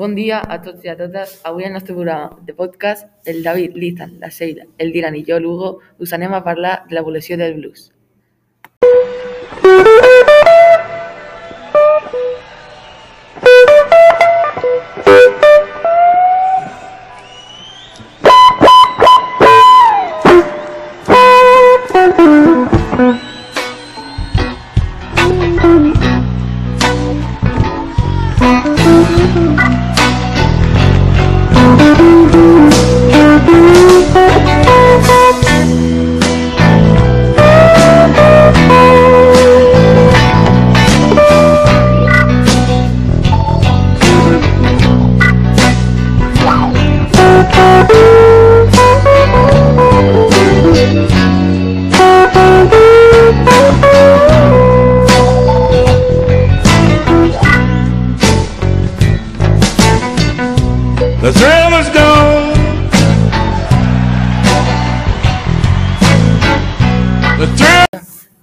Bon 0.00 0.14
dia 0.16 0.36
a 0.40 0.56
tots 0.64 0.86
i 0.86 0.88
a 0.88 0.94
totes. 0.96 1.32
Avui 1.48 1.66
al 1.66 1.74
nostre 1.74 1.92
programa 1.92 2.30
de 2.46 2.54
podcast, 2.56 3.04
el 3.28 3.42
David, 3.44 3.76
l'Ethan, 3.76 4.14
la 4.22 4.30
Sheila, 4.32 4.64
el 4.80 4.94
Dylan 4.94 5.18
i 5.18 5.26
jo, 5.28 5.36
l'Hugo, 5.44 5.74
us 6.00 6.14
anem 6.16 6.32
a 6.32 6.40
parlar 6.46 6.76
de 6.88 6.96
l'evolució 6.96 7.36
del 7.36 7.58
blues. 7.58 7.90
The 61.30 61.38
thrill 61.38 61.74
is 61.78 61.88
gone. 61.94 62.50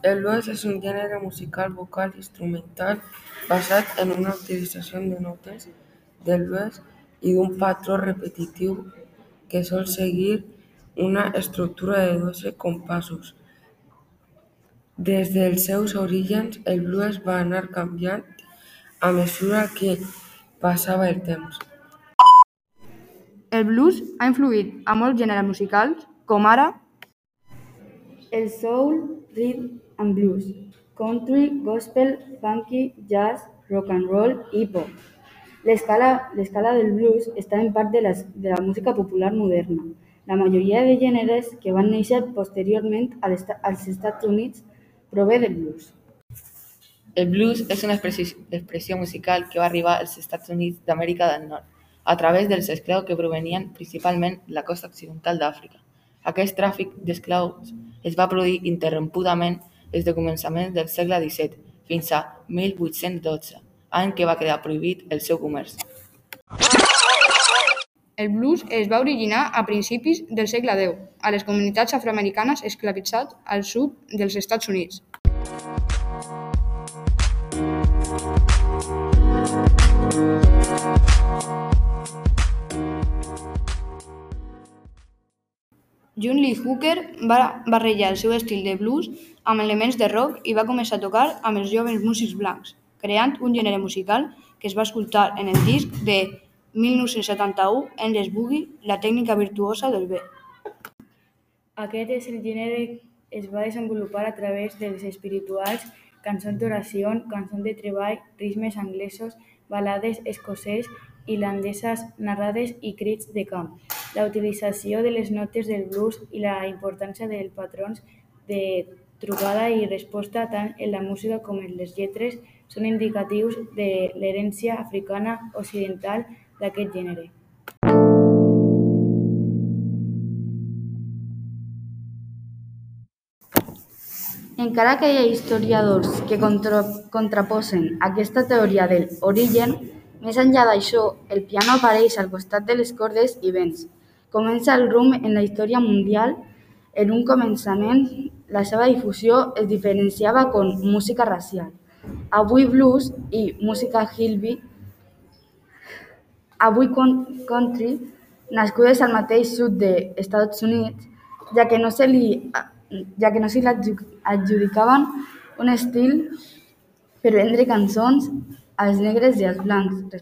El 0.04 0.22
blues 0.22 0.48
és 0.54 0.64
un 0.70 0.78
gènere 0.80 1.20
musical 1.20 1.74
vocal 1.76 2.14
instrumental 2.16 3.02
basat 3.50 4.00
en 4.04 4.16
una 4.16 4.38
utilització 4.40 5.04
de 5.04 5.20
notes 5.20 5.68
del 6.30 6.48
blues 6.48 6.80
i 7.20 7.36
d'un 7.36 7.60
patró 7.60 8.00
repetitiu 8.06 8.80
que 9.52 9.66
sol 9.68 9.84
seguir 9.98 10.46
una 11.10 11.28
estructura 11.44 12.00
de 12.08 12.18
12 12.24 12.56
compassos. 12.56 13.36
Des 14.96 15.36
dels 15.36 15.68
seus 15.68 16.00
orígens, 16.08 16.62
el 16.64 16.88
blues 16.88 17.20
va 17.28 17.42
anar 17.44 17.68
canviant 17.68 18.24
a 19.02 19.12
mesura 19.12 19.68
que 19.76 19.98
passava 20.64 21.12
el 21.12 21.26
temps. 21.28 21.67
El 23.58 23.64
blues 23.66 24.00
ha 24.20 24.28
influït 24.30 24.74
a 24.86 24.94
molts 25.00 25.20
gèneres 25.22 25.46
musicals, 25.48 26.04
com 26.30 26.46
ara 26.46 26.68
el 28.38 28.50
soul, 28.52 28.98
rhythm 29.38 29.80
and 29.98 30.14
blues, 30.18 30.50
country, 31.00 31.46
gospel, 31.64 32.12
funky, 32.42 32.82
jazz, 33.10 33.46
rock 33.72 33.90
and 33.96 34.10
roll 34.12 34.34
i 34.54 34.66
pop. 34.74 34.90
L'escala 35.68 36.74
del 36.76 36.92
blues 36.98 37.30
està 37.40 37.62
en 37.64 37.72
part 37.74 37.90
de 37.96 38.02
la, 38.04 38.12
de 38.36 38.52
la 38.52 38.60
música 38.62 38.94
popular 38.96 39.32
moderna. 39.34 39.88
La 40.28 40.36
majoria 40.36 40.84
de 40.84 40.98
gèneres 41.00 41.54
que 41.64 41.72
van 41.72 41.90
néixer 41.92 42.20
posteriorment 42.36 43.14
als 43.24 43.88
Estats 43.88 44.28
Units 44.28 44.66
prové 45.10 45.40
del 45.40 45.56
blues. 45.56 45.94
El 47.16 47.32
blues 47.32 47.64
és 47.72 47.84
una 47.88 47.96
expressi- 47.96 48.36
expressió 48.52 49.00
musical 49.00 49.48
que 49.50 49.60
va 49.64 49.66
arribar 49.72 49.98
als 50.02 50.18
Estats 50.20 50.52
Units 50.54 50.84
d'Amèrica 50.86 51.32
del 51.32 51.48
Nord 51.48 51.66
a 52.08 52.16
través 52.16 52.48
dels 52.48 52.70
esclaus 52.72 53.04
que 53.06 53.18
provenien 53.20 53.74
principalment 53.76 54.40
de 54.48 54.56
la 54.56 54.64
costa 54.64 54.88
occidental 54.88 55.42
d'Àfrica. 55.42 55.82
Aquest 56.32 56.56
tràfic 56.56 56.94
d'esclaus 57.04 57.74
es 58.08 58.16
va 58.16 58.30
produir 58.32 58.62
interrompudament 58.72 59.60
des 59.92 60.06
de 60.08 60.14
començaments 60.16 60.74
del 60.76 60.88
segle 60.88 61.20
XVII 61.26 61.60
fins 61.92 62.12
a 62.16 62.22
1812, 62.48 63.60
any 63.92 64.16
que 64.16 64.28
va 64.30 64.38
quedar 64.40 64.62
prohibit 64.64 65.04
el 65.12 65.20
seu 65.28 65.40
comerç. 65.44 65.76
El 68.16 68.32
blues 68.34 68.64
es 68.72 68.88
va 68.90 69.04
originar 69.04 69.44
a 69.54 69.66
principis 69.68 70.24
del 70.30 70.48
segle 70.48 70.80
X 70.88 70.96
a 71.20 71.36
les 71.36 71.44
comunitats 71.44 71.94
afroamericanes 71.94 72.64
esclavitzats 72.72 73.36
al 73.46 73.68
sud 73.68 74.00
dels 74.16 74.40
Estats 74.40 74.72
Units. 74.72 75.04
John 86.20 86.38
Lee 86.42 86.58
Hooker 86.58 86.98
va 87.30 87.62
barrejar 87.68 88.08
el 88.10 88.16
seu 88.18 88.32
estil 88.34 88.64
de 88.66 88.74
blues 88.80 89.06
amb 89.52 89.62
elements 89.62 90.00
de 90.02 90.08
rock 90.10 90.48
i 90.50 90.56
va 90.58 90.66
començar 90.66 90.98
a 90.98 91.04
tocar 91.04 91.26
amb 91.46 91.60
els 91.62 91.70
joves 91.70 92.00
músics 92.02 92.34
blancs, 92.40 92.72
creant 93.04 93.36
un 93.40 93.54
gènere 93.54 93.78
musical 93.78 94.26
que 94.58 94.66
es 94.66 94.74
va 94.78 94.86
escoltar 94.88 95.28
en 95.38 95.52
el 95.52 95.60
disc 95.68 96.00
de 96.08 96.18
1971 96.74 97.84
en 98.02 98.16
les 98.18 98.32
Boogie, 98.34 98.66
la 98.82 98.98
tècnica 99.04 99.36
virtuosa 99.38 99.92
del 99.94 100.08
bé. 100.10 100.24
Aquest 101.86 102.16
és 102.16 102.32
el 102.34 102.42
gènere 102.42 102.82
es 103.30 103.46
va 103.54 103.68
desenvolupar 103.68 104.26
a 104.26 104.34
través 104.34 104.80
dels 104.82 105.06
espirituals, 105.06 105.86
cançons 106.26 106.58
d'oració, 106.58 107.14
cançons 107.30 107.62
de 107.62 107.76
treball, 107.78 108.18
ritmes 108.42 108.82
anglesos, 108.82 109.38
balades 109.70 110.26
escocès, 110.26 110.90
irlandeses 111.28 112.02
narrades 112.18 112.74
i 112.82 112.96
crits 112.98 113.30
de 113.38 113.46
camp. 113.46 113.76
La 114.16 114.26
utilització 114.26 115.04
de 115.04 115.12
les 115.12 115.32
notes 115.32 115.68
del 115.68 115.86
blues 115.92 116.20
i 116.32 116.42
la 116.44 116.60
importància 116.68 117.28
dels 117.28 117.54
patrons 117.54 118.02
de 118.48 118.62
trobada 119.20 119.70
i 119.74 119.88
resposta 119.90 120.46
tant 120.52 120.74
en 120.78 120.92
la 120.94 121.02
música 121.02 121.40
com 121.46 121.60
en 121.60 121.74
les 121.80 121.96
lletres 121.98 122.38
són 122.70 122.86
indicatius 122.86 123.58
de 123.78 123.90
l'herència 124.16 124.78
africana 124.84 125.40
occidental 125.56 126.26
d'aquest 126.62 126.94
gènere. 126.94 127.32
Encara 134.58 134.96
que 134.98 135.10
hi 135.14 135.18
ha 135.20 135.26
historiadors 135.30 136.22
que 136.30 136.40
contra, 136.42 136.82
contraposen 137.14 138.00
aquesta 138.02 138.48
teoria 138.50 138.88
del 138.90 139.06
origen, 139.22 139.76
més 140.28 140.38
enllà 140.44 140.66
d'això, 140.70 141.04
el 141.34 141.42
piano 141.50 141.78
apareix 141.78 142.18
al 142.22 142.30
costat 142.34 142.66
de 142.68 142.76
les 142.80 142.92
cordes 143.00 143.38
i 143.42 143.52
vents. 143.56 143.86
Comença 144.36 144.76
el 144.76 144.88
rumb 144.92 145.16
en 145.22 145.34
la 145.34 145.44
història 145.48 145.80
mundial. 145.80 146.36
En 146.98 147.12
un 147.16 147.24
començament, 147.30 148.02
la 148.56 148.64
seva 148.66 148.88
difusió 148.92 149.42
es 149.62 149.68
diferenciava 149.70 150.48
com 150.54 150.72
música 150.84 151.26
racial. 151.30 151.70
Avui 152.42 152.66
blues 152.66 153.12
i 153.32 153.44
música 153.62 154.04
hillbilly, 154.18 154.60
avui 156.68 156.88
country, 157.48 157.92
nascudes 158.52 159.02
al 159.02 159.14
mateix 159.14 159.52
sud 159.58 159.78
dels 159.82 160.18
Estats 160.24 160.64
Units, 160.66 161.06
ja 161.56 161.68
que 161.70 161.78
no 161.80 161.92
se 161.92 162.08
li 162.08 162.24
ja 163.22 163.32
que 163.34 163.40
no 163.44 163.50
se 163.50 163.60
li 163.62 163.68
adju- 163.68 164.06
adjudicaven 164.24 165.06
un 165.60 165.70
estil 165.70 166.14
per 167.22 167.34
vendre 167.36 167.66
cançons 167.68 168.30
als 168.78 169.00
negres 169.02 169.40
i 169.42 169.48
als 169.50 169.62
blancs, 169.64 170.22